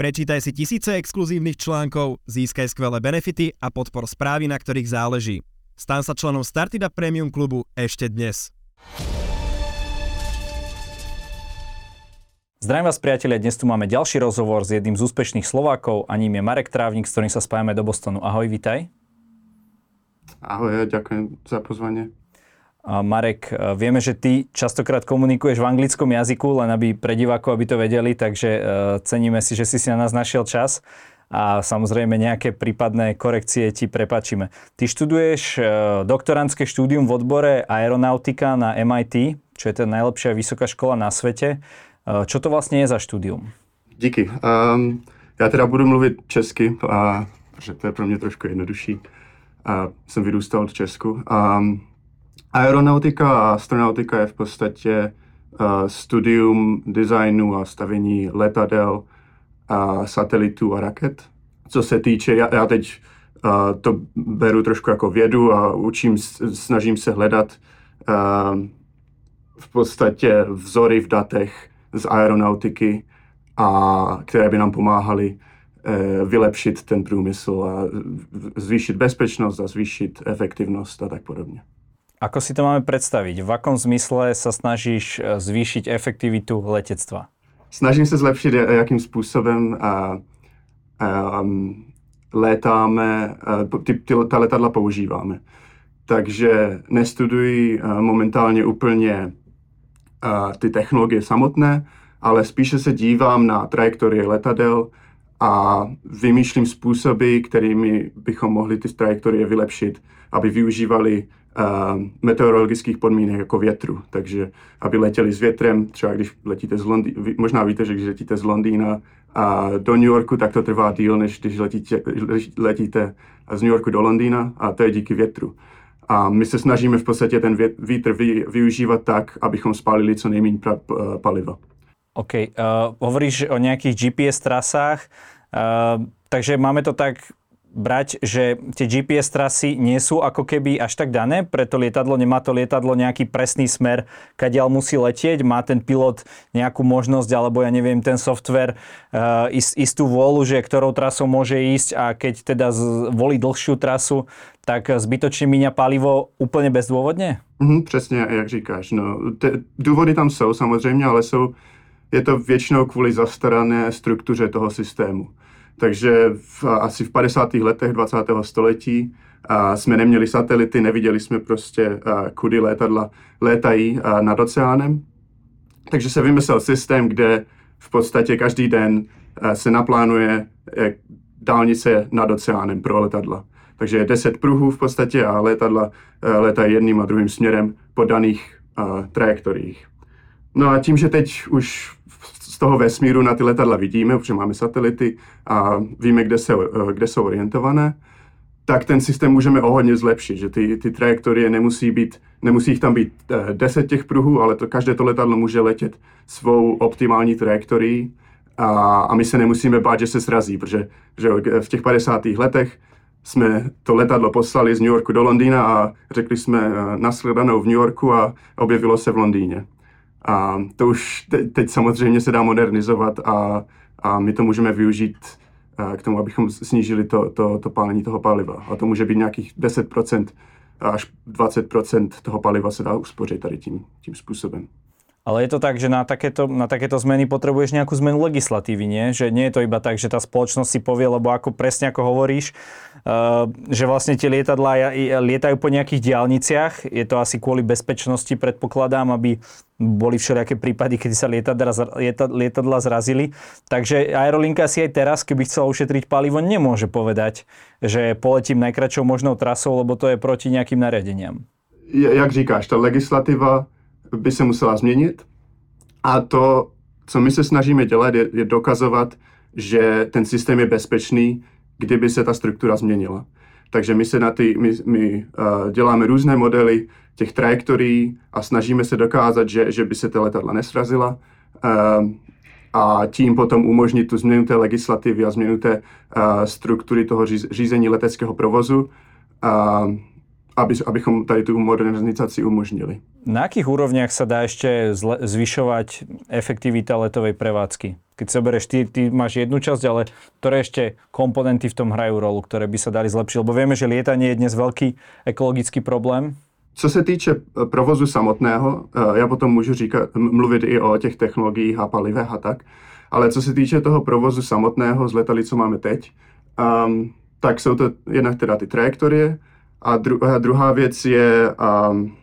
[0.00, 5.44] Prečítaj si tisíce exkluzívnych článkov, získaj skvelé benefity a podpor správy, na ktorých záleží.
[5.76, 8.48] Stan sa členom Startida Premium klubu ešte dnes.
[12.64, 16.32] Zdravím vás priatelia, dnes tu máme ďalší rozhovor s jedným z úspešných Slovákov a ním
[16.32, 18.24] je Marek Trávnik, s ktorým sa spájame do Bostonu.
[18.24, 18.88] Ahoj, vitaj.
[20.40, 22.08] Ahoj, ďakujem za pozvanie.
[22.86, 27.64] Marek, e, vieme, že ty častokrát komunikuješ v anglickom jazyku, len aby pre divákov, aby
[27.68, 28.60] to vedeli, takže e,
[29.04, 30.80] ceníme si, že si si na nás našiel čas
[31.30, 34.48] a samozrejme nejaké prípadné korekcie ti prepačíme.
[34.80, 35.62] Ty študuješ e,
[36.08, 41.60] doktorantské štúdium v odbore aeronautika na MIT, čo je teda najlepšia vysoká škola na svete.
[42.26, 43.52] Čo to vlastně je za štúdium?
[43.98, 44.30] Díky.
[44.74, 45.02] Um,
[45.40, 47.26] já teda budu mluvit česky, a,
[47.60, 49.00] že to je pro mě trošku jednodušší.
[49.64, 51.22] A jsem vyrůstal v Česku.
[51.30, 51.80] Um,
[52.52, 55.12] Aeronautika a astronautika je v podstatě
[55.60, 59.04] uh, studium designu a stavění letadel,
[59.68, 61.22] a satelitů a raket.
[61.68, 63.00] Co se týče, já, já teď
[63.44, 63.50] uh,
[63.80, 66.18] to beru trošku jako vědu a učím,
[66.52, 67.56] snažím se hledat
[68.08, 68.14] uh,
[69.58, 73.04] v podstatě vzory v datech z aeronautiky,
[73.56, 75.38] a které by nám pomáhaly
[76.24, 77.84] vylepšit ten průmysl a
[78.56, 81.62] zvýšit bezpečnost a zvýšit efektivnost a tak podobně.
[82.20, 83.40] Ako si to máme představit?
[83.40, 87.32] V akom zmysle sa snažíš eh, zvýšit efektivitu letectva?
[87.70, 90.18] Snažím se zlepšit, jakým způsobem a,
[90.98, 91.84] a, um,
[92.32, 95.40] létáme, a, ty, ty, ta letadla používáme.
[96.04, 99.32] Takže nestuduji momentálně úplně
[100.22, 101.86] a, ty technologie samotné,
[102.22, 104.88] ale spíše se dívám na trajektorie letadel
[105.40, 111.26] a vymýšlím způsoby, kterými bychom mohli ty trajektorie vylepšit, aby využívali
[112.22, 117.64] meteorologických podmínek jako větru, takže aby letěli s větrem, třeba když letíte z Londýna, možná
[117.64, 119.00] víte, že když letíte z Londýna
[119.34, 122.02] a do New Yorku, tak to trvá díl, než když letíte,
[122.58, 123.14] letíte
[123.52, 125.54] z New Yorku do Londýna a to je díky větru.
[126.08, 130.58] A my se snažíme v podstatě ten vítr vy, využívat tak, abychom spálili co nejméně
[131.22, 131.56] paliva.
[132.14, 132.44] OK, uh,
[132.98, 135.06] hovoríš o nějakých GPS trasách,
[135.96, 137.14] uh, takže máme to tak
[137.70, 142.18] brať, že tie GPS trasy nie sú ako keby až tak dané pre to lietadlo,
[142.18, 147.62] nemá to lietadlo nejaký presný smer, kadiaľ musí letieť, má ten pilot nejakú možnosť, alebo
[147.62, 148.74] ja neviem, ten software
[149.14, 152.66] uh, ist, istú vôľu, že ktorou trasou môže ísť a keď teda
[153.14, 154.26] volí dlhšiu trasu,
[154.64, 157.38] tak zbytočně míňa palivo úplně bezdůvodně?
[157.60, 158.90] Mm, přesně, jak říkáš.
[158.90, 161.54] No, te, důvody tam jsou samozřejmě, ale jsou,
[162.12, 165.28] je to většinou kvůli zastarané struktuře toho systému.
[165.80, 167.54] Takže v, asi v 50.
[167.54, 168.16] letech 20.
[168.42, 169.14] století
[169.44, 173.10] a jsme neměli satelity, neviděli jsme prostě, a, kudy létadla
[173.40, 175.02] létají a, nad oceánem.
[175.90, 177.46] Takže se vymyslel systém, kde
[177.78, 179.04] v podstatě každý den
[179.54, 180.46] se naplánuje
[180.76, 180.94] jak,
[181.42, 183.44] dálnice nad oceánem pro letadla.
[183.76, 185.90] Takže je 10 pruhů v podstatě a letadla
[186.22, 188.60] létají jedním a druhým směrem po daných
[189.12, 189.86] trajektoriích.
[190.54, 191.96] No a tím, že teď už
[192.60, 195.16] toho vesmíru na ty letadla vidíme, protože máme satelity
[195.46, 197.94] a víme, kde, se, eh, kde jsou orientované,
[198.64, 202.80] tak ten systém můžeme o hodně zlepšit, že ty, ty trajektorie nemusí být, nemusí jich
[202.80, 207.34] tam být eh, deset těch pruhů, ale to, každé to letadlo může letět svou optimální
[207.34, 208.14] trajektorií
[208.58, 210.88] a, a my se nemusíme bát, že se srazí, protože
[211.18, 211.28] že
[211.60, 212.24] v těch 50.
[212.24, 212.78] letech
[213.24, 217.66] jsme to letadlo poslali z New Yorku do Londýna a řekli jsme eh, nashledanou v
[217.66, 219.64] New Yorku a objevilo se v Londýně.
[220.24, 223.64] A to už te, teď samozřejmě se dá modernizovat a,
[223.98, 225.16] a my to můžeme využít
[225.96, 228.54] k tomu, abychom snížili to, to, to pálení toho paliva.
[228.54, 230.26] A to může být nějakých 10%
[230.80, 234.68] až 20% toho paliva se dá uspořit tady tím, tím způsobem.
[235.30, 239.14] Ale je to tak, že na takéto, na takéto zmeny potrebuješ nejakú zmenu legislatívy, nie?
[239.14, 242.02] Že nie je to iba tak, že tá spoločnosť si povie, lebo ako presne ako
[242.02, 242.50] hovoríš,
[243.06, 244.90] uh, že vlastne tie lietadlá
[245.22, 246.90] lietajú po nejakých diálniciach.
[246.90, 249.38] Je to asi kvôli bezpečnosti, predpokladám, aby
[249.78, 251.94] boli všelijaké prípady, kedy sa lietadla,
[252.26, 253.30] lietadla zrazili.
[253.70, 257.46] Takže aerolinka si aj teraz, keby chcela ušetriť palivo, nemôže povedať,
[257.78, 261.46] že poletím najkračou možnou trasou, lebo to je proti nejakým nariadeniam.
[261.94, 263.70] Jak říkáš, ta legislativa
[264.16, 265.22] by se musela změnit.
[266.02, 266.70] A to,
[267.06, 269.14] co my se snažíme dělat, je, je dokazovat,
[269.56, 271.44] že ten systém je bezpečný,
[271.78, 273.24] kdyby se ta struktura změnila.
[273.70, 278.84] Takže my se na ty, my, my uh, děláme různé modely těch trajektorií a snažíme
[278.84, 281.18] se dokázat, že, že by se ta letadla nesrazila
[281.64, 282.10] uh,
[282.72, 285.82] a tím potom umožnit tu změnu té legislativy a změnu té
[286.16, 288.90] uh, struktury toho řízení leteckého provozu.
[289.44, 289.94] Uh,
[290.60, 293.00] aby, abychom tady tu modernizaci umožnili.
[293.26, 298.00] Na akých úrovniach sa dá ešte zle, zvyšovať efektivita letovej prevádzky?
[298.16, 300.08] Keď sa bereš, ty, ty máš jednu časť, ale
[300.40, 303.40] ktoré ešte komponenty v tom hrajú rolu, ktoré by sa dali zlepšiť?
[303.40, 304.88] Lebo vieme, že lietanie je dnes veľký
[305.24, 306.36] ekologický problém.
[306.74, 311.16] Co se týče eh, provozu samotného, eh, já potom můžu říkat, mluvit i o těch
[311.16, 312.64] technologiích a palivech a tak,
[313.10, 316.12] ale co se týče toho provozu samotného z letadly, co máme teď,
[316.86, 319.38] um, tak jsou to jednak teda ty trajektorie
[319.82, 321.54] a, dru- a druhá věc je
[321.90, 322.16] um,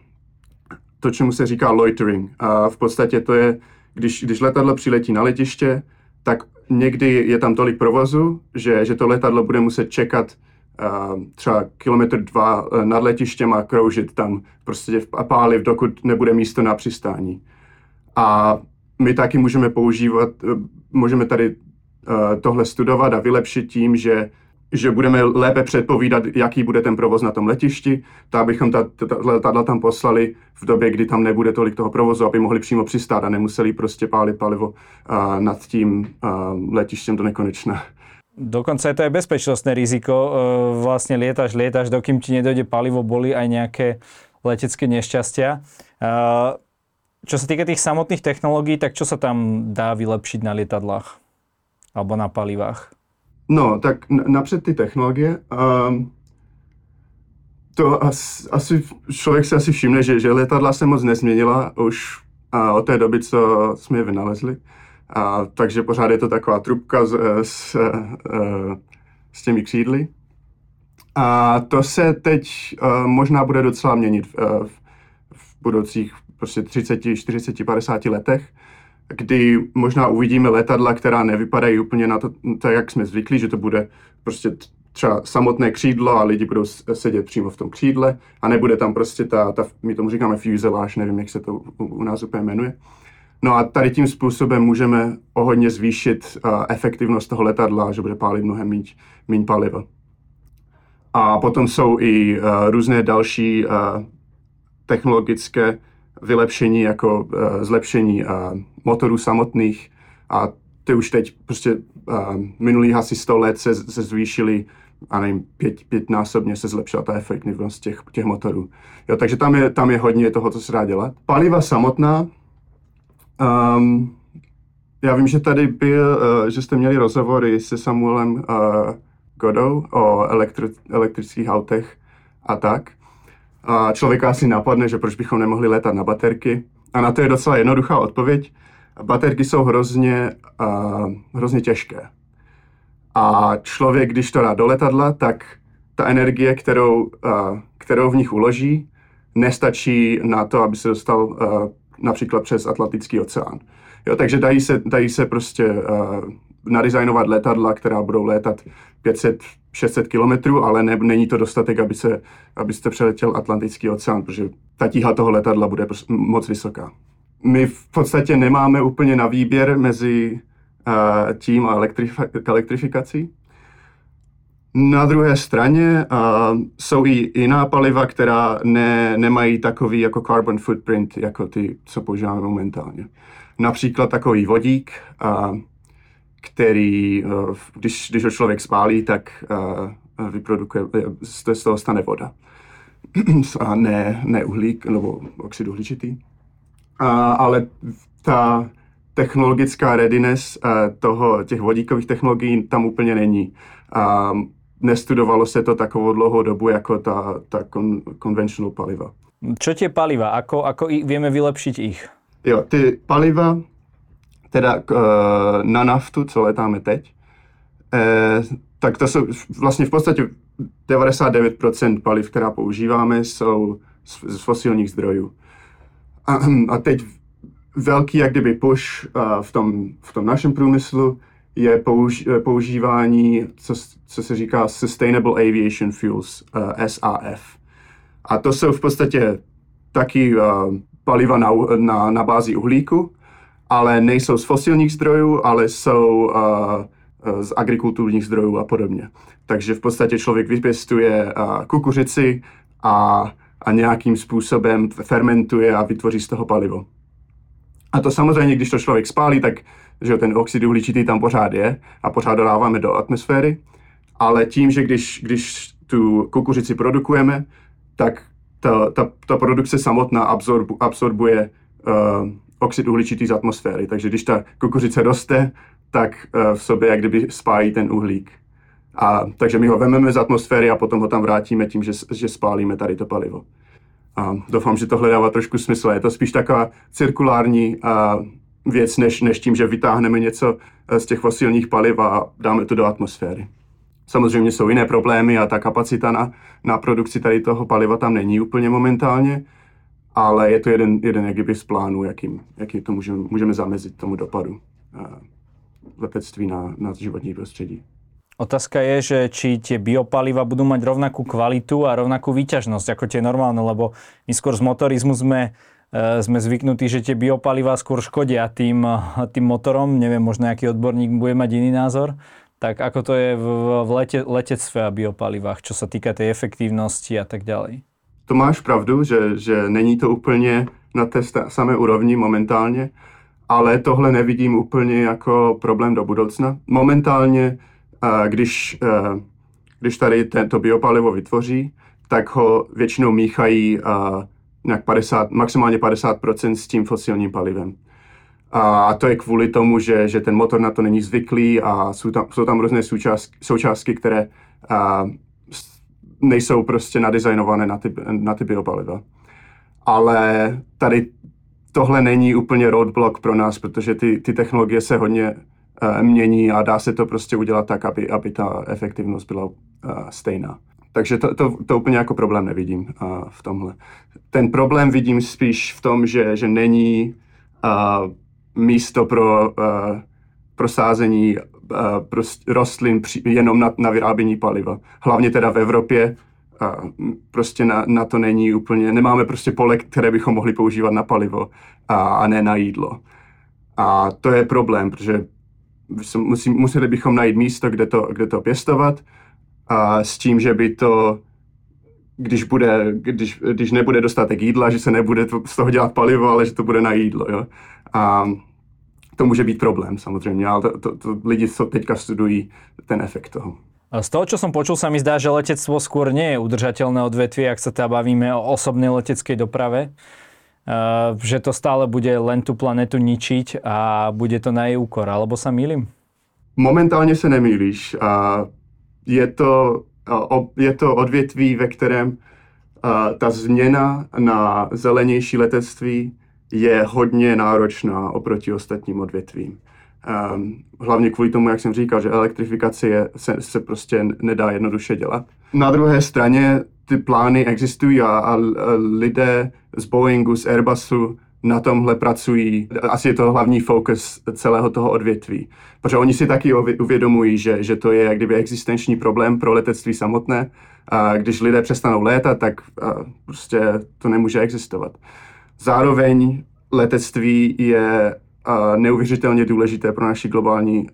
[1.00, 2.32] to, čemu se říká loitering.
[2.40, 3.60] A v podstatě to je,
[3.94, 5.84] když, když letadlo přiletí na letiště,
[6.24, 10.36] tak někdy je tam tolik provozu, že, že to letadlo bude muset čekat
[10.82, 16.34] uh, třeba kilometr dva uh, nad letištěm a kroužit tam prostě a páliv, dokud nebude
[16.34, 17.42] místo na přistání.
[18.16, 18.60] A
[19.02, 20.60] my taky můžeme používat, uh,
[20.92, 21.56] můžeme tady uh,
[22.42, 24.30] tohle studovat a vylepšit tím, že
[24.72, 29.06] že budeme lépe předpovídat, jaký bude ten provoz na tom letišti, tak abychom ta, ta,
[29.06, 32.84] ta letadla tam poslali v době, kdy tam nebude tolik toho provozu, aby mohli přímo
[32.84, 37.84] přistát a nemuseli prostě pálit palivo uh, nad tím uh, letištěm do nekonečna.
[38.38, 40.14] Dokonca to je bezpečnostné riziko.
[40.86, 43.88] Vlastne lietaš, lietaš, dokým ti nedojde palivo, boli aj nejaké
[44.46, 45.66] letecké nešťastia.
[47.26, 51.18] Čo sa týka tých samotných technológií, tak čo sa tam dá vylepšiť na lietadlách
[51.98, 52.94] alebo na palivách?
[53.50, 55.40] No, tak napřed ty technologie.
[55.90, 56.12] Um,
[57.76, 62.18] to as, asi člověk si asi všimne, že, že letadla se moc nezměnila už
[62.52, 64.58] a od té doby, co jsme je vynalezli.
[65.10, 67.92] A, takže pořád je to taková trubka s, s, e,
[69.34, 70.08] s těmi křídly.
[71.16, 74.72] A to se teď uh, možná bude docela měnit v, e, v,
[75.34, 78.54] v budoucích prostě 30, 40, 50 letech
[79.10, 83.58] kdy možná uvidíme letadla, která nevypadají úplně na to, tak, jak jsme zvyklí, že to
[83.58, 83.88] bude
[84.24, 84.58] prostě
[84.92, 89.26] třeba samotné křídlo a lidi budou sedět přímo v tom křídle a nebude tam prostě
[89.26, 92.74] ta, ta my tomu říkáme fuselage, nevím, jak se to u, u nás úplně jmenuje.
[93.42, 98.16] No a tady tím způsobem můžeme o hodně zvýšit uh, efektivnost toho letadla, že bude
[98.16, 98.84] pálit mnohem
[99.28, 99.84] méně paliva.
[101.14, 103.72] A potom jsou i uh, různé další uh,
[104.86, 105.80] technologické
[106.22, 108.30] vylepšení, jako uh, zlepšení uh,
[108.86, 109.92] motorů samotných
[110.30, 110.50] a
[110.84, 111.76] ty už teď prostě
[112.06, 114.66] uh, minulých asi 100 let se, se zvýšily
[115.10, 118.70] a nevím, pět, pětnásobně se zlepšila ta efektivnost těch, těch motorů.
[119.08, 121.14] Jo, takže tam je, tam je hodně toho, co se dá dělat.
[121.26, 122.28] Paliva samotná,
[123.78, 124.16] um,
[125.02, 128.42] já vím, že tady byl, uh, že jste měli rozhovory se Samuelem uh,
[129.36, 131.98] Godou o elektri- elektrických autech
[132.44, 132.92] a tak.
[133.68, 136.64] A člověka asi napadne, že proč bychom nemohli letat na baterky.
[136.94, 138.54] A na to je docela jednoduchá odpověď.
[139.04, 140.32] Baterky jsou hrozně,
[140.62, 142.02] uh, hrozně těžké.
[143.16, 145.46] A člověk, když to dá do letadla, tak
[145.96, 148.90] ta energie, kterou, uh, kterou v nich uloží,
[149.36, 151.36] nestačí na to, aby se dostal uh,
[152.00, 153.60] například přes Atlantický oceán.
[154.08, 156.24] Jo, takže dají se, dají se prostě uh,
[156.68, 158.62] nadizajnovat letadla, která budou létat
[159.06, 162.22] 500-600 kilometrů, ale ne, není to dostatek, aby se,
[162.56, 166.92] abyste přeletěl Atlantický oceán, protože ta tíha toho letadla bude moc vysoká.
[167.44, 170.40] My v podstatě nemáme úplně na výběr mezi
[170.88, 173.30] uh, tím a elektrif- elektrifikací.
[174.74, 181.18] Na druhé straně uh, jsou i jiná paliva, která ne, nemají takový jako carbon footprint,
[181.18, 183.08] jako ty, co používáme momentálně.
[183.60, 184.92] Například takový vodík,
[185.26, 185.58] uh,
[186.42, 189.44] který, uh, když, když ho člověk spálí, tak
[190.20, 190.84] uh, vyprodukuje,
[191.54, 192.32] z toho stane voda.
[193.60, 196.10] a ne, ne uhlík nebo oxid uhličitý.
[196.12, 196.18] Uh,
[197.38, 197.68] ale
[198.22, 198.70] ta
[199.14, 200.58] technologická readiness
[201.00, 203.54] toho, těch vodíkových technologií tam úplně není.
[203.96, 204.42] Uh,
[204.82, 209.12] nestudovalo se to takovou dlouhou dobu jako ta, ta con, conventional paliva.
[209.62, 210.34] Čo tie paliva?
[210.34, 212.02] Ako, ako ich, vieme vylepšiť ich?
[212.42, 213.62] Jo, ty paliva,
[214.50, 214.98] teda uh,
[215.64, 217.14] na naftu, co letáme teď,
[217.94, 218.42] eh,
[218.80, 219.28] tak to jsou
[219.60, 220.30] vlastně v podstatě
[220.88, 225.32] 99% paliv, která používáme, jsou z, z fosilních zdrojů.
[226.26, 226.40] A,
[226.70, 227.04] a teď
[227.76, 231.20] velký jak kdyby push uh, v, tom, v tom našem průmyslu
[231.56, 233.74] je použ, používání, co,
[234.08, 236.44] co se říká Sustainable Aviation Fuels,
[236.88, 237.58] SAF.
[238.26, 239.40] A to jsou v podstatě
[239.92, 240.36] taky
[241.04, 243.12] paliva na, na, na bázi uhlíku,
[243.70, 249.10] ale nejsou z fosilních zdrojů, ale jsou uh, z agrikulturních zdrojů a podobně.
[249.46, 252.42] Takže v podstatě člověk vypěstuje uh, kukuřici
[252.84, 253.32] a,
[253.62, 256.86] a nějakým způsobem fermentuje a vytvoří z toho palivo.
[257.92, 259.54] A to samozřejmě, když to člověk spálí, tak
[260.02, 263.58] že ten oxid uhličitý tam pořád je a pořád dodáváme do atmosféry,
[264.20, 267.46] ale tím, že když, když tu kukuřici produkujeme,
[267.96, 268.24] tak
[268.60, 271.50] ta, ta, ta produkce samotná absorbu, absorbuje
[271.88, 273.88] uh, oxid uhličitý z atmosféry.
[273.88, 275.52] Takže když ta kukuřice roste,
[275.92, 278.32] tak uh, v sobě jak kdyby spájí ten uhlík.
[278.96, 282.28] A, takže my ho vememe z atmosféry a potom ho tam vrátíme tím, že, že
[282.28, 283.42] spálíme tady to palivo.
[284.16, 285.90] A doufám, že tohle dává trošku smysl.
[285.90, 288.20] Je to spíš taková cirkulární a,
[288.66, 290.58] věc, než, než tím, že vytáhneme něco
[290.98, 293.48] z těch fosilních paliv a dáme to do atmosféry.
[294.08, 296.32] Samozřejmě jsou jiné problémy a ta kapacita na,
[296.64, 299.44] na produkci tady toho paliva tam není úplně momentálně,
[300.18, 304.16] ale je to jeden, jeden jak z plánů, jakým, jaký to můžeme, můžeme zamezit tomu
[304.16, 304.60] dopadu
[305.98, 307.84] letectví na, na životní prostředí.
[308.38, 313.22] Otázka je, že či tie biopaliva budú mať rovnakú kvalitu a rovnakú výťažnosť ako tie
[313.22, 313.98] normálne, lebo
[314.30, 315.58] my skôr z motorizmu sme,
[315.90, 318.86] e, sme zvyknutí, že tie biopaliva skôr škodia tým,
[319.34, 319.98] tým motorom.
[319.98, 322.14] Neviem, možno nejaký odborník bude mať iný názor.
[322.62, 323.46] Tak ako to je v,
[323.86, 327.82] v lete, letectve a biopalivách, čo sa týka tej efektívnosti a tak ďalej?
[328.28, 332.90] To máš pravdu, že, že není to úplně na té samé úrovni momentálně,
[333.50, 336.58] ale tohle nevidím úplně jako problém do budoucna.
[336.68, 337.58] Momentálně
[338.28, 339.22] když, eh,
[339.80, 341.74] když tady tento biopalivo vytvoří,
[342.08, 343.80] tak ho většinou míchají
[344.64, 347.76] nějak 50, maximálně 50% s tím fosilním palivem.
[348.52, 352.12] A to je kvůli tomu, že, že ten motor na to není zvyklý a jsou
[352.12, 354.30] tam, jsou tam různé součástky, součástky které
[356.22, 359.02] nejsou prostě nadizajnované na ty, na ty biopaliva.
[359.86, 361.08] Ale tady
[361.72, 365.36] tohle není úplně roadblock pro nás, protože ty, ty technologie se hodně
[365.82, 369.54] Eh, mění a dá se to prostě udělat tak, aby, aby ta efektivnost byla uh,
[370.10, 370.60] stejná.
[370.92, 373.76] Takže to, to, to úplně jako problém nevidím uh, v tomhle.
[374.30, 377.16] Ten problém vidím spíš v tom, že, že není
[377.64, 378.12] uh,
[378.56, 379.56] místo pro uh,
[380.56, 381.38] prosázení
[381.72, 381.78] uh,
[382.10, 384.80] prost, rostlin jenom na, na vyrábění paliva.
[385.02, 386.18] Hlavně teda v Evropě
[386.62, 386.90] uh,
[387.32, 391.50] prostě na, na to není úplně, nemáme prostě pole, které bychom mohli používat na palivo
[391.88, 393.00] a, a ne na jídlo.
[393.78, 395.26] A to je problém, protože
[396.18, 399.00] musí, museli bychom najít místo, kde to, kde to pěstovat
[399.68, 401.20] a s tím, že by to,
[402.18, 406.30] když, bude, když, když nebude dostatek jídla, že se nebude to, z toho dělat palivo,
[406.30, 407.26] ale že to bude na jídlo.
[407.30, 407.48] Jo?
[407.94, 408.26] A
[409.18, 412.50] to může být problém samozřejmě, ale to, to, to lidi co teďka studují
[412.86, 413.58] ten efekt toho.
[413.88, 417.48] Z toho, čo som počul, sa mi zdá, že letectvo skôr nie je udržateľné odvetvie,
[417.48, 419.96] ak sa teda bavíme o osobnej leteckej doprave.
[420.68, 425.08] Eh, že to stále bude len tú planetu ničiť a bude to na jej úkor,
[425.08, 425.88] alebo sa mýlim?
[426.58, 427.96] Momentálně se nemýlíš.
[429.06, 429.84] Je to,
[430.58, 432.18] je to odvětví, ve kterém
[433.18, 436.16] ta změna na zelenější letectví
[436.52, 439.58] je hodně náročná oproti ostatním odvětvím.
[440.08, 444.96] Ehm, hlavně kvůli tomu, jak jsem říkal, že elektrifikace je, se, se prostě nedá jednoduše
[444.96, 445.26] dělat.
[445.54, 448.38] Na druhé straně ty plány existují a, a
[448.98, 452.70] lidé z Boeingu, z Airbusu na tomhle pracují.
[452.82, 455.50] Asi je to hlavní fokus celého toho odvětví.
[455.82, 459.94] Protože oni si taky uvědomují, že, že to je jak kdyby existenční problém pro letectví
[459.94, 460.52] samotné.
[460.88, 462.62] A když lidé přestanou létat, tak
[463.26, 463.62] prostě
[463.98, 464.98] to nemůže existovat.
[465.60, 468.16] Zároveň letectví je
[468.76, 470.88] neuvěřitelně důležité pro naši globální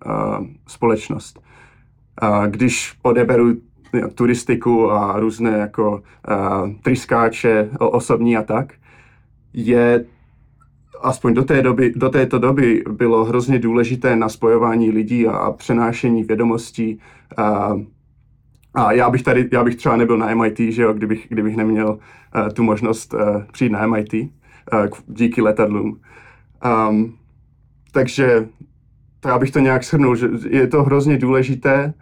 [0.68, 1.40] společnost.
[2.48, 3.54] Když odeberu
[4.16, 6.04] turistiku a různé jako
[6.82, 8.74] tryskáče osobní a tak,
[9.54, 10.06] je
[11.02, 16.24] aspoň do, té doby, do této doby bylo hrozně důležité na spojování lidí a, přenášení
[16.24, 17.00] vědomostí.
[17.38, 17.74] A,
[18.74, 21.90] a já bych tady, já bych třeba nebyl na MIT, že jo, kdybych, kdybych neměl
[21.90, 23.20] uh, tu možnost uh,
[23.52, 24.14] přijít na MIT
[25.08, 26.02] díky letadlům.
[26.90, 27.18] Um,
[27.92, 28.48] takže
[29.20, 31.94] to já bych to nějak shrnul, že je to hrozně důležité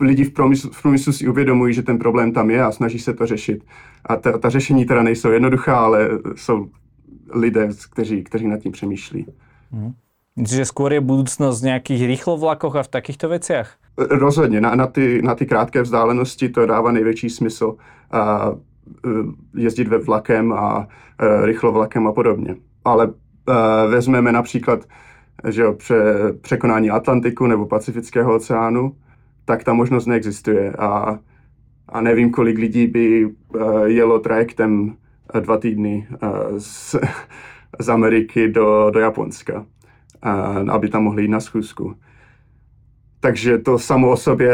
[0.00, 3.14] lidi v průmyslu, v průmyslu si uvědomují, že ten problém tam je a snaží se
[3.14, 3.64] to řešit.
[4.04, 6.68] A ta, ta řešení teda nejsou jednoduchá, ale jsou
[7.34, 9.26] lidé, kteří, kteří nad tím přemýšlí.
[9.72, 9.92] Hmm.
[10.34, 13.78] Že skôr je budúcnosť v nejakých rýchlovlakoch a v takýchto veciach?
[13.94, 14.58] Rozhodně.
[14.58, 17.78] Na, na, ty, na ty krátké vzdálenosti to dává největší smysl.
[18.10, 18.50] A,
[19.54, 20.88] jezdit ve vlakem a
[21.18, 22.56] e, rychlovlakem a podobně.
[22.84, 23.08] Ale
[23.46, 24.86] a, e, vezmeme například
[25.48, 25.94] že jo, pře,
[26.40, 28.96] překonání Atlantiku nebo Pacifického oceánu,
[29.44, 31.18] tak ta možnost neexistuje a,
[31.88, 33.30] a nevím, kolik lidí by
[33.84, 34.96] jelo trajektem
[35.40, 36.08] dva týdny
[36.58, 36.96] z,
[37.80, 39.66] z Ameriky do, do Japonska,
[40.70, 41.94] aby tam mohli jít na schůzku.
[43.24, 44.52] Takže to samo o sobě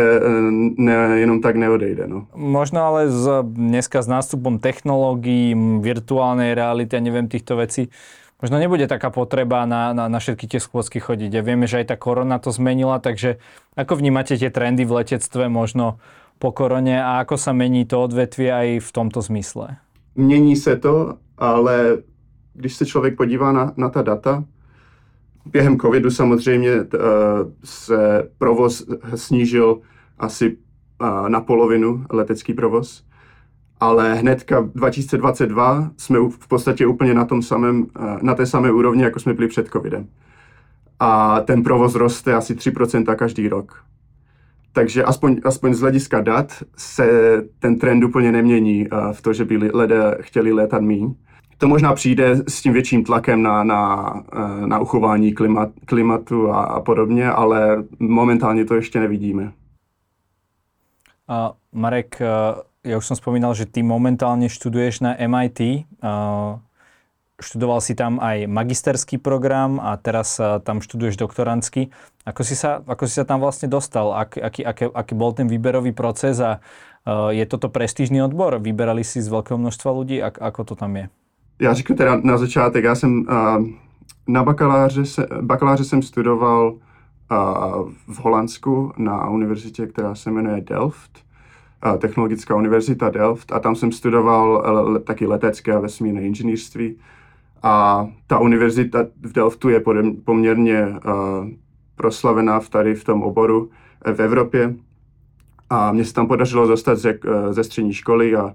[0.78, 0.94] ne,
[1.26, 2.06] jenom tak neodejde.
[2.06, 2.30] No.
[2.38, 7.90] Možno ale z, dneska s nástupom technológií, virtuálnej reality a neviem týchto vecí,
[8.38, 11.34] možno nebude taká potreba na, na, na všetky tie schôdzky chodiť.
[11.34, 13.42] Ja vieme, že aj tá korona to zmenila, takže
[13.74, 15.98] ako vnímate tie trendy v letectve možno
[16.38, 19.82] po korone a ako sa mení to odvetvie aj v tomto zmysle?
[20.14, 21.98] mění se to, ale
[22.54, 24.44] když se člověk podívá na, na ta data,
[25.46, 26.80] během covidu samozřejmě uh,
[27.64, 29.80] se provoz snížil
[30.18, 30.56] asi
[31.00, 33.04] uh, na polovinu letecký provoz,
[33.80, 39.02] ale hnedka 2022 jsme v podstatě úplně na, tom samém, uh, na té samé úrovni,
[39.02, 40.08] jako jsme byli před covidem.
[41.00, 43.84] A ten provoz roste asi 3% každý rok.
[44.72, 47.06] Takže aspoň, aspoň z hlediska dat se
[47.58, 51.14] ten trend úplně nemění v to, že by lidé chtěli létat míň.
[51.60, 56.64] To možná přijde s tím větším tlakem na, na, uh, na uchování klimat, klimatu a,
[56.64, 59.52] a podobně, ale momentálně to ještě nevidíme.
[61.28, 65.84] Uh, Marek, uh, ja už som spomínal, že ty momentálne študuješ na MIT.
[66.00, 66.64] Uh,
[67.38, 71.92] študoval si tam aj magisterský program a teraz tam študuješ doktorantsky.
[72.24, 74.16] Ako si sa, ako si sa tam vlastne dostal?
[74.16, 76.60] Ak, aký, aký, aký bol ten výberový proces a
[77.32, 78.60] je toto prestížný odbor?
[78.60, 80.20] Vyberali si z veľkého množstva ľudí?
[80.20, 81.06] Ak, ako to tam je?
[81.60, 83.66] Já řeknu teda na začátek, já jsem uh,
[84.28, 91.24] na bakaláře, se, bakaláře jsem studoval uh, v Holandsku na univerzitě, která se jmenuje Delft,
[91.86, 96.96] uh, Technologická univerzita Delft a tam jsem studoval uh, taky letecké a vesmírné inženýrství
[97.62, 99.82] a ta univerzita v Delftu je
[100.24, 101.48] poměrně uh,
[101.94, 103.70] proslavená v tady v tom oboru
[104.04, 104.74] eh, v Evropě.
[105.70, 107.18] A mně se tam podařilo dostat ze,
[107.50, 108.52] ze střední školy a uh,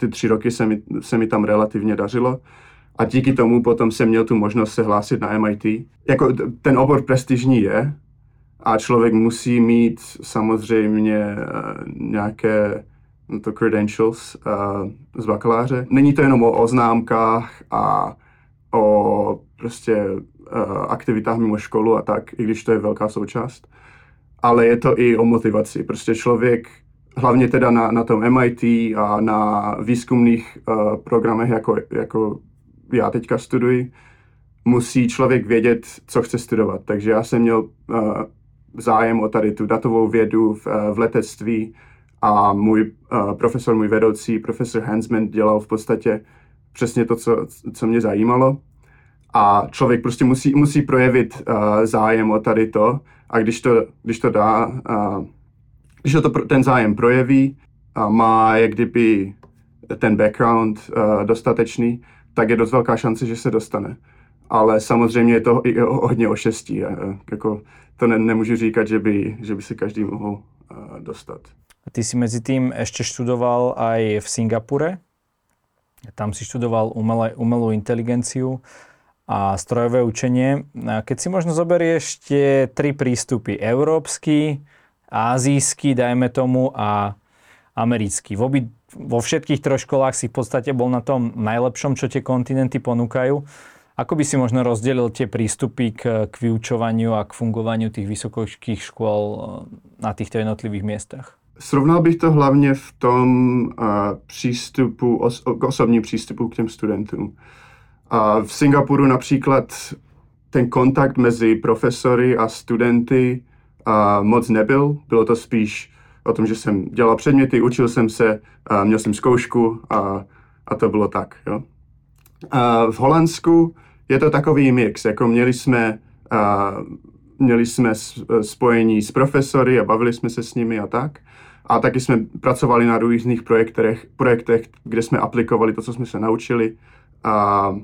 [0.00, 2.40] ty tři roky se mi, se mi tam relativně dařilo.
[2.98, 5.64] A díky tomu potom jsem měl tu možnost se hlásit na MIT.
[6.08, 7.94] Jako ten obor prestižní je
[8.60, 12.84] a člověk musí mít samozřejmě uh, nějaké
[13.40, 14.90] to credentials uh,
[15.22, 15.86] z bakaláře.
[15.90, 18.16] Není to jenom o oznámkách a
[18.74, 20.20] o prostě uh,
[20.88, 23.68] aktivitách mimo školu a tak, i když to je velká součást,
[24.42, 25.82] ale je to i o motivaci.
[25.82, 26.68] Prostě člověk,
[27.16, 28.62] hlavně teda na, na tom MIT
[28.96, 32.40] a na výzkumných uh, programech, jako, jako
[32.92, 33.92] já teďka studuji,
[34.64, 36.80] musí člověk vědět, co chce studovat.
[36.84, 38.22] Takže já jsem měl uh,
[38.78, 41.74] zájem o tady tu datovou vědu v, v letectví,
[42.22, 46.24] a můj uh, profesor, můj vedoucí, profesor Hansman, dělal v podstatě
[46.72, 48.58] přesně to, co, co mě zajímalo.
[49.34, 54.18] A člověk prostě musí, musí projevit uh, zájem o tady to a když to, když
[54.18, 55.26] to dá, uh,
[56.02, 57.56] když to ten zájem projeví
[57.94, 59.34] a má jak kdyby
[59.98, 62.02] ten background uh, dostatečný,
[62.34, 63.96] tak je dost velká šance, že se dostane.
[64.50, 66.84] Ale samozřejmě je to i hodně o šestí.
[66.84, 67.62] Uh, jako
[67.96, 71.40] to ne, nemůžu říkat, že by, že by se každý mohl uh, dostat.
[71.92, 74.90] Ty si medzi tým ešte študoval aj v Singapure.
[76.14, 78.60] Tam si študoval umelé, umelú inteligenciu
[79.24, 80.68] a strojové učenie.
[80.76, 84.60] Keď si možno zoberieš tie tri prístupy, európsky,
[85.10, 87.18] azijský, dajme tomu, a
[87.76, 88.36] americký.
[88.36, 88.60] V obi,
[88.94, 93.42] vo všetkých troch školách si v podstate bol na tom najlepšom, čo tie kontinenty ponúkajú.
[94.00, 98.80] Ako by si možno rozdelil tie prístupy k, k vyučovaniu a k fungovaniu tých vysokých
[98.80, 99.22] škôl
[100.00, 101.36] na týchto jednotlivých miestach?
[101.60, 103.28] Srovnal bych to hlavně v tom
[103.66, 103.84] uh,
[104.26, 107.36] přístupu, os, k osobním přístupu k těm studentům.
[108.12, 109.94] Uh, v Singapuru například
[110.50, 113.42] ten kontakt mezi profesory a studenty
[113.86, 114.96] uh, moc nebyl.
[115.08, 115.92] Bylo to spíš
[116.24, 118.40] o tom, že jsem dělal předměty, učil jsem se,
[118.70, 120.24] uh, měl jsem zkoušku a,
[120.66, 121.34] a to bylo tak.
[121.46, 121.62] Jo.
[122.54, 123.74] Uh, v Holandsku
[124.08, 125.98] je to takový mix, jako měli jsme
[126.32, 126.84] uh,
[127.40, 127.92] měli jsme
[128.40, 131.18] spojení s profesory a bavili jsme se s nimi a tak.
[131.66, 136.20] A taky jsme pracovali na různých projektech, projektech kde jsme aplikovali to, co jsme se
[136.20, 136.76] naučili
[137.24, 137.76] a,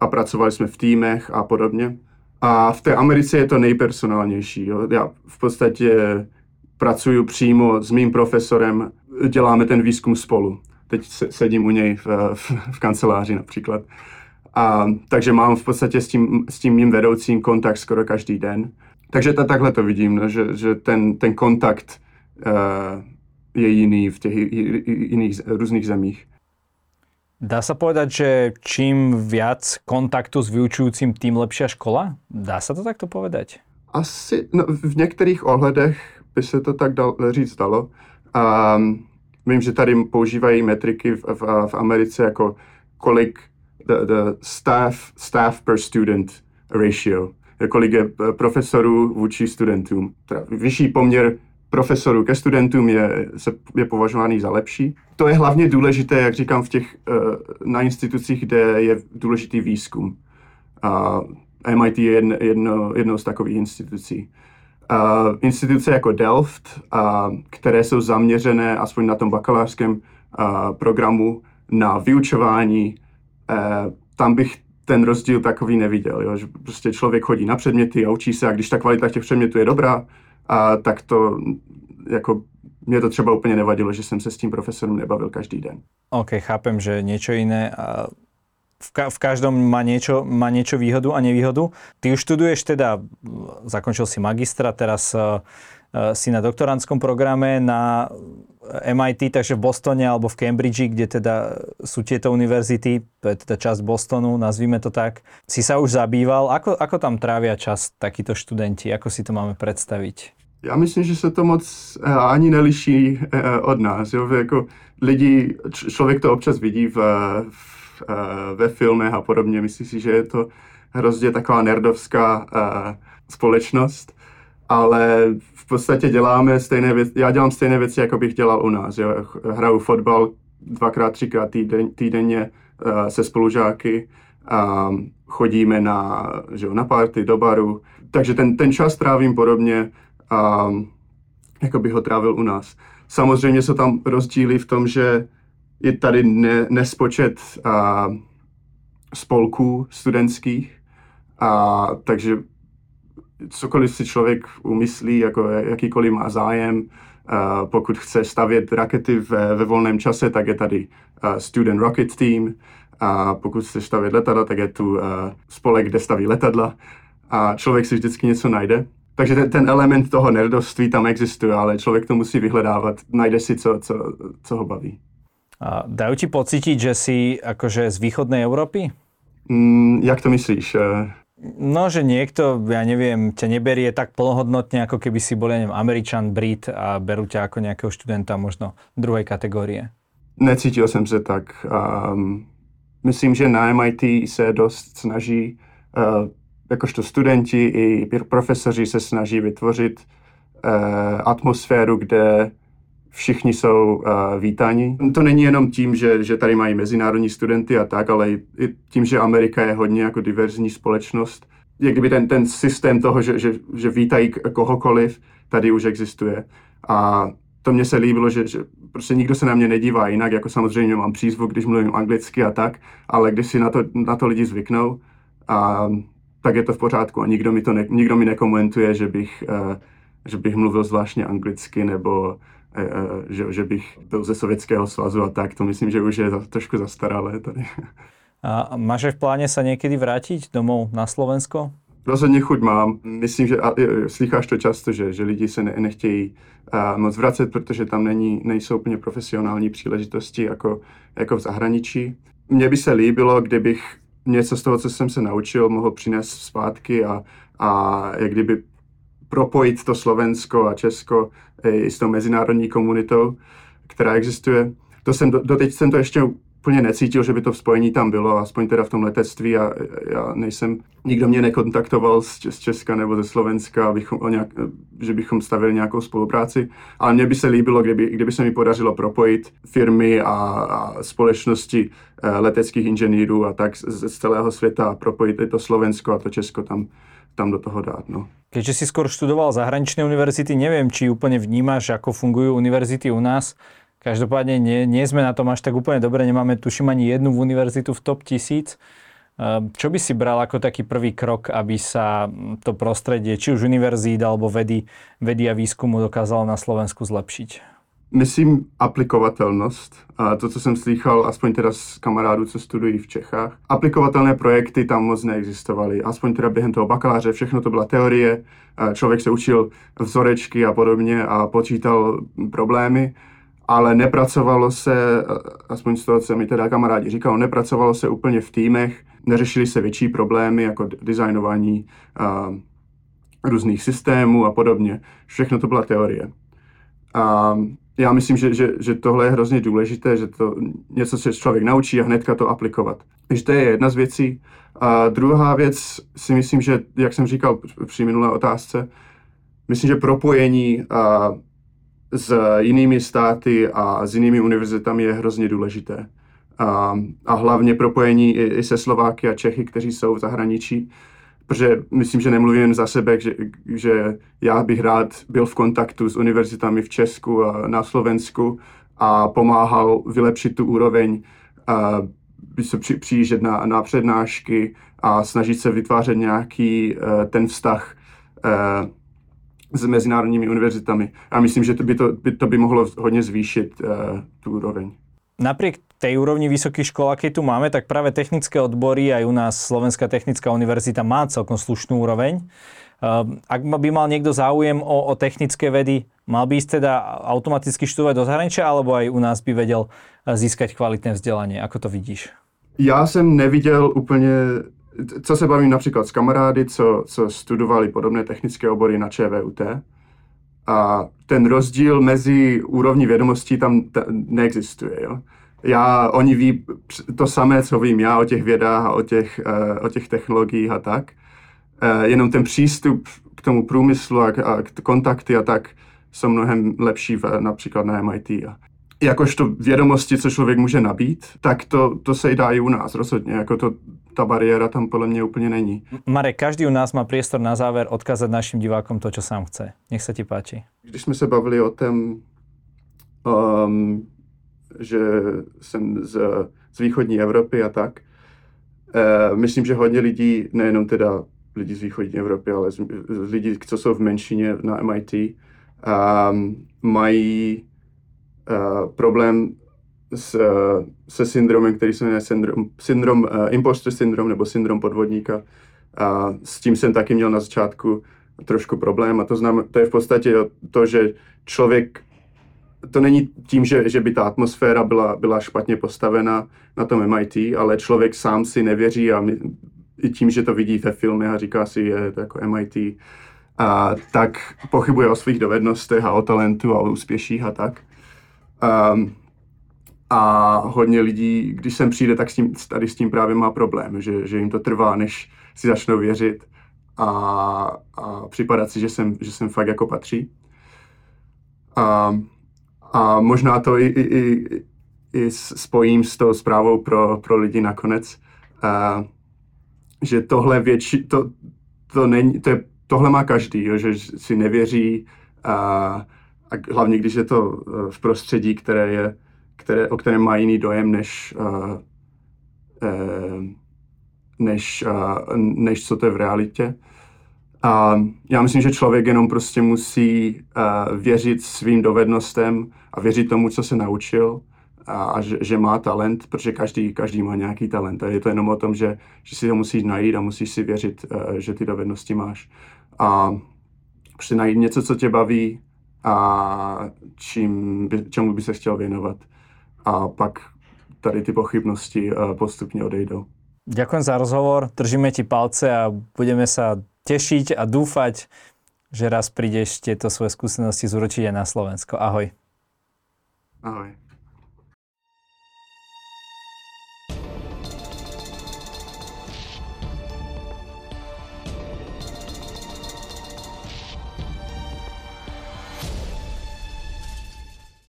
[0.00, 1.96] a pracovali jsme v týmech a podobně.
[2.46, 4.66] A v té Americe je to nejpersonálnější.
[4.66, 4.88] Jo.
[4.90, 5.96] Já v podstatě
[6.78, 8.92] pracuji přímo s mým profesorem,
[9.28, 10.58] děláme ten výzkum spolu.
[10.86, 13.82] Teď sedím u něj v, v, v kanceláři například.
[14.54, 18.70] A, takže mám v podstatě s tím, s tím mým vedoucím kontakt skoro každý den.
[19.10, 22.00] Takže ta, takhle to vidím, no, že, že ten, ten kontakt
[22.46, 23.02] uh,
[23.54, 24.34] je jiný v těch
[24.86, 26.26] jiných různých zemích.
[27.44, 28.28] Dá sa povedať, že
[28.64, 32.16] čím viac kontaktu s vyučujúcim, tým lepšia škola?
[32.32, 33.60] Dá sa to takto povedať?
[33.92, 36.00] Asi no, v některých ohledech
[36.34, 37.92] by se to tak dal, říct dalo.
[38.32, 39.06] Um,
[39.46, 42.56] vím, že tady používají metriky v, v, v Americe jako
[42.96, 43.38] kolik
[43.86, 46.32] the, the staff, staff per student
[46.70, 47.30] ratio,
[47.68, 50.14] kolik je eh, profesorů vůči studentům.
[50.50, 51.36] Vyšší poměr
[51.74, 54.96] profesorů ke studentům je, se, je považovaný za lepší.
[55.16, 57.12] To je hlavně důležité, jak říkám, v těch, eh,
[57.64, 60.16] na institucích, kde je důležitý výzkum.
[60.82, 61.20] A
[61.74, 64.30] MIT je jedno, jedno, jednou z takových institucí.
[64.88, 70.00] A instituce jako Delft, a, které jsou zaměřené aspoň na tom bakalářském
[70.32, 72.94] a, programu na vyučování,
[73.50, 73.56] eh,
[74.16, 76.36] tam bych ten rozdíl takový neviděl, jo?
[76.36, 79.58] že prostě člověk chodí na předměty a učí se a když ta kvalita těch předmětů
[79.58, 80.06] je dobrá,
[80.48, 81.38] a tak to
[82.10, 82.42] jako
[82.86, 85.80] mě to třeba úplně nevadilo, že jsem se s tím profesorem nebavil každý den.
[86.10, 87.72] OK, chápem, že niečo iné
[88.84, 91.72] v, ka- v každom má niečo, má niečo výhodu a nevýhodu.
[92.00, 93.00] Ty už študuješ teda,
[93.64, 95.40] zakončil si magistra, teraz uh,
[96.12, 98.10] si na doktorantskom programe na
[98.64, 103.56] MIT, takže v Bostone alebo v Cambridge, kde teda sú tieto univerzity, to je teda
[103.60, 105.20] časť Bostonu, nazvime to tak.
[105.44, 109.54] Si sa už zabýval, ako, ako tam trávia čas takíto študenti, ako si to máme
[109.54, 110.32] predstaviť?
[110.64, 111.62] Já myslím, že se to moc
[112.00, 114.12] uh, ani neliší uh, od nás.
[114.12, 114.28] Jo?
[114.28, 114.66] Jako
[115.02, 116.96] lidi, člověk to občas vidí v,
[117.50, 118.02] v,
[118.54, 119.60] ve filmech a podobně.
[119.60, 120.48] Myslím si, že je to
[120.90, 122.46] hrozně taková nerdovská
[123.28, 124.12] společnost,
[124.68, 128.98] ale v podstatě děláme stejné věci, já dělám stejné věci, jako bych dělal u nás.
[128.98, 129.08] Jo?
[129.50, 132.50] Hraju fotbal dvakrát, třikrát týden, týdenně
[132.86, 134.08] uh, se spolužáky,
[134.88, 139.90] um, chodíme na, že jo, na party, do baru, takže ten, ten čas trávím podobně,
[140.66, 140.90] um,
[141.62, 142.76] jako bych ho trávil u nás.
[143.08, 145.28] Samozřejmě jsou tam rozdíly v tom, že
[145.80, 148.16] je tady ne, nespočet uh,
[149.14, 150.72] spolků studentských,
[151.40, 152.36] a takže
[153.50, 159.64] cokoliv si člověk umyslí, jako jakýkoliv má zájem, uh, pokud chce stavět rakety ve, ve
[159.64, 160.88] volném čase, tak je tady
[161.24, 162.54] uh, Student Rocket Team,
[163.00, 165.00] a pokud chce stavět letadla, tak je tu uh,
[165.48, 166.74] spolek, kde staví letadla
[167.30, 168.86] a člověk si vždycky něco najde.
[169.14, 173.56] Takže ten, ten element toho nerdovství tam existuje, ale člověk to musí vyhledávat, najde si,
[173.56, 174.98] co, co, co ho baví.
[175.62, 178.90] A dajú ti pocítiť, že si akože z východnej Európy?
[179.48, 180.76] Mm, jak to myslíš?
[181.44, 185.76] No, že niekto, ja neviem, ťa neberie tak plnohodnotne, ako keby si bol, ja neviem,
[185.76, 189.92] Američan, Brit a berú ťa ako nejakého študenta možno druhej kategórie.
[190.40, 191.66] Necítil jsem se tak.
[191.68, 192.46] Um,
[193.04, 195.58] myslím, že na MIT se dost snaží,
[195.96, 196.28] uh,
[196.70, 202.50] jakožto studenti i profesoři se snaží vytvořit uh, atmosféru, kde
[203.14, 204.98] všichni jsou uh, vítáni.
[205.14, 208.68] To není jenom tím, že, že tady mají mezinárodní studenty a tak, ale i, i
[208.88, 211.46] tím, že Amerika je hodně jako diverzní společnost.
[211.78, 216.44] Je kdyby ten, ten systém toho, že, že, že vítají kohokoliv, tady už existuje.
[216.88, 217.30] A
[217.62, 218.58] to mně se líbilo, že, že
[218.92, 222.50] prostě nikdo se na mě nedívá jinak, jako samozřejmě mám přízvuk, když mluvím anglicky a
[222.50, 225.00] tak, ale když si na to, na to lidi zvyknou,
[225.48, 225.88] a,
[226.42, 229.44] tak je to v pořádku a nikdo mi, to ne, nikdo mi nekomentuje, že bych,
[229.48, 229.76] uh,
[230.28, 232.36] že bych mluvil zvláštně anglicky nebo
[233.28, 236.78] že, že bych byl ze Sovětského svazu a tak, to myslím, že už je trošku
[236.78, 237.64] zastaralé tady.
[238.44, 241.72] A máš v pláne sa niekedy vrátiť domov na Slovensko?
[242.06, 243.00] Rozhodně chuť mám.
[243.04, 243.72] Myslím, že a,
[244.06, 246.34] slycháš to často, že, že lidi se ne, nechtějí
[246.72, 250.80] a, moc vracet, protože tam není, nejsou úplně profesionální příležitosti jako,
[251.16, 252.16] jako v zahraničí.
[252.48, 257.04] Mně by se líbilo, kdybych něco z toho, co jsem se naučil, mohl přinést zpátky
[257.04, 257.22] a,
[257.58, 258.62] a jak kdyby
[259.34, 261.30] propojit to Slovensko a Česko
[261.64, 263.36] i s tou mezinárodní komunitou,
[263.86, 264.72] která existuje.
[265.02, 268.68] To jsem, doteď jsem to ještě úplně necítil, že by to spojení tam bylo, aspoň
[268.68, 269.56] teda v tom letectví.
[269.56, 269.72] A
[270.10, 274.48] já nejsem, nikdo mě nekontaktoval z, z Česka nebo ze Slovenska, abychom, o nějak,
[275.00, 276.68] že bychom stavili nějakou spolupráci,
[276.98, 280.32] ale mně by se líbilo, kdyby, kdyby se mi podařilo propojit firmy a,
[280.70, 281.90] a společnosti
[282.22, 286.18] eh, leteckých inženýrů a tak z, z celého světa a propojit i to Slovensko a
[286.18, 286.86] to Česko tam,
[287.34, 288.06] tam do toho dát.
[288.06, 288.30] No.
[288.54, 293.58] Keďže si skôr študoval zahraničné univerzity, neviem, či úplne vnímaš, ako fungujú univerzity u nás.
[293.98, 297.90] Každopádne nie, nie sme na tom až tak úplne dobre, nemáme tuším ani jednu univerzitu
[297.90, 298.78] v top 1000.
[299.34, 302.30] Ehm, čo by si bral ako taký prvý krok, aby sa
[302.62, 304.86] to prostredie, či už univerzít alebo vedy,
[305.18, 307.73] vedy a výskumu dokázalo na Slovensku zlepšiť?
[308.16, 309.96] Myslím aplikovatelnost.
[310.16, 313.58] A to, co jsem slychal, aspoň teda z kamarádů, co studují v Čechách.
[313.68, 316.02] Aplikovatelné projekty tam moc neexistovaly.
[316.02, 318.44] Aspoň teda během toho bakaláře všechno to byla teorie.
[318.92, 323.14] Člověk se učil vzorečky a podobně a počítal problémy,
[323.68, 325.24] ale nepracovalo se,
[325.68, 329.80] aspoň z toho, co mi teda kamarádi říkal, nepracovalo se úplně v týmech, neřešily se
[329.80, 332.54] větší problémy jako designování a,
[333.44, 335.00] různých systémů a podobně.
[335.26, 336.30] Všechno to byla teorie.
[337.14, 337.58] A
[337.96, 340.54] já myslím, že, že, že tohle je hrozně důležité, že to
[340.90, 343.02] něco se člověk naučí a hnedka to aplikovat.
[343.28, 344.40] Takže to je jedna z věcí.
[344.80, 348.88] A druhá věc si myslím, že, jak jsem říkal při minulé otázce,
[349.68, 351.32] myslím, že propojení a,
[352.12, 356.06] s jinými státy a s jinými univerzitami je hrozně důležité.
[356.58, 360.90] A, a hlavně propojení i, i se Slováky a Čechy, kteří jsou v zahraničí,
[361.46, 363.34] protože myslím, že nemluvím jen za sebe, že,
[363.74, 368.58] že já bych rád byl v kontaktu s univerzitami v Česku a na Slovensku
[368.96, 371.22] a pomáhal vylepšit tu úroveň
[371.66, 372.02] a
[372.62, 377.96] se při, přijíždět na, na přednášky a snažit se vytvářet nějaký uh, ten vztah
[378.44, 378.88] uh,
[379.72, 381.12] s mezinárodními univerzitami.
[381.30, 383.88] A myslím, že to by, to, by, to by mohlo hodně zvýšit uh,
[384.40, 384.92] tu úroveň.
[385.40, 389.56] Napriek tej úrovni vysokých škôl, aké tu máme, tak práve technické odbory, aj u nás
[389.56, 392.44] Slovenská technická univerzita má celkom slušnú úroveň.
[393.00, 396.92] Ehm, ak by mal niekto záujem o, o technické vedy, mal by ísť teda
[397.24, 401.64] automaticky študovať do zahraničia, alebo aj u nás by vedel eh, získať kvalitné vzdelanie?
[401.64, 402.28] Ako to vidíš?
[402.78, 404.28] Já jsem neviděl úplně,
[405.22, 409.60] co se bavím například s kamarády, co, co studovali podobné technické obory na ČVUT.
[410.66, 415.02] A ten rozdíl mezi úrovní vědomostí tam neexistuje.
[415.02, 415.18] Jo?
[415.64, 416.64] Já, oni ví
[417.16, 420.70] to samé, co vím já o těch vědách a o těch, uh, o těch technologiích
[420.70, 421.12] a tak.
[421.82, 425.68] Uh, jenom ten přístup k tomu průmyslu a, a k kontakty a tak
[426.12, 428.30] jsou mnohem lepší v, například na MIT.
[428.30, 428.56] A
[429.02, 432.94] jakožto vědomosti, co člověk může nabít, tak to, to se i dá i u nás
[432.94, 433.32] rozhodně.
[433.32, 433.72] Jako to,
[434.14, 435.84] ta bariéra tam podle mě úplně není.
[436.06, 439.72] Marek, každý u nás má priestor na záver odkázat našim divákom to, co sám chce.
[439.90, 440.64] Nech se ti páči.
[440.82, 442.16] Když jsme se bavili o tom,
[443.64, 444.06] um,
[444.78, 444.98] že
[445.60, 446.20] jsem z,
[446.72, 448.00] z východní Evropy a tak,
[449.30, 451.24] uh, myslím, že hodně lidí, nejenom teda
[451.56, 456.66] lidi z východní Evropy, ale z, z lidí, co jsou v menšině na MIT, um,
[456.82, 457.64] mají
[458.50, 459.54] uh, problém
[460.14, 460.40] s,
[461.08, 465.42] se syndromem, který se jmenuje syndrom, syndrom uh, imposter syndrom nebo syndrom podvodníka.
[465.96, 468.02] A s tím jsem taky měl na začátku
[468.44, 470.34] trošku problém a to, znamená, to je v podstatě
[470.70, 471.12] to, že
[471.44, 472.00] člověk
[472.90, 477.36] to není tím, že, že by ta atmosféra byla, byla špatně postavena na tom MIT,
[477.58, 479.36] ale člověk sám si nevěří a my,
[480.02, 482.76] i tím, že to vidí ve filmech a říká si, je to jako MIT,
[483.58, 487.80] a, tak pochybuje o svých dovednostech a o talentu a o úspěších a tak.
[488.92, 489.14] Um,
[490.10, 494.00] a hodně lidí, když sem přijde, tak s tím, tady s tím právě má problém,
[494.00, 496.44] že, že jim to trvá, než si začnou věřit
[496.96, 497.06] a,
[497.94, 500.30] a připadat si, že jsem, že jsem fakt jako patří.
[501.76, 502.18] A,
[502.94, 504.64] a možná to i, i, i,
[505.12, 508.20] i spojím s tou zprávou pro, pro lidi nakonec,
[508.62, 509.04] a,
[510.02, 511.30] že tohle větší, to,
[511.92, 515.06] to není, to je, tohle má každý, jo, že si nevěří
[515.44, 515.54] a,
[516.50, 519.16] a hlavně když je to eh, v prostředí, které je,
[519.56, 523.44] které, o kterém má jiný dojem než, uh, uh,
[524.38, 526.74] než, uh, než co to je v realitě.
[527.64, 528.00] A
[528.30, 533.62] já myslím, že člověk jenom prostě musí uh, věřit svým dovednostem a věřit tomu, co
[533.62, 534.40] se naučil
[534.86, 538.02] a, a že, že má talent, protože každý, každý má nějaký talent.
[538.02, 540.62] A je to jenom o tom, že, že si ho musíš najít a musíš si
[540.62, 542.48] věřit, uh, že ty dovednosti máš.
[542.98, 543.36] A
[544.12, 545.60] prostě najít něco, co tě baví,
[546.04, 549.16] a čím by, čemu by se chtěl věnovat.
[549.84, 550.38] A pak
[551.00, 553.24] tady ty pochybnosti eh, postupně odejdou.
[553.66, 558.26] Ďakujem za rozhovor, držíme ti palce a budeme sa tešiť a dúfať,
[558.94, 562.00] že raz prídeš tieto svoje skúsenosti zúročiť aj na Slovensko.
[562.00, 562.32] Ahoj.
[563.64, 564.03] Ahoj.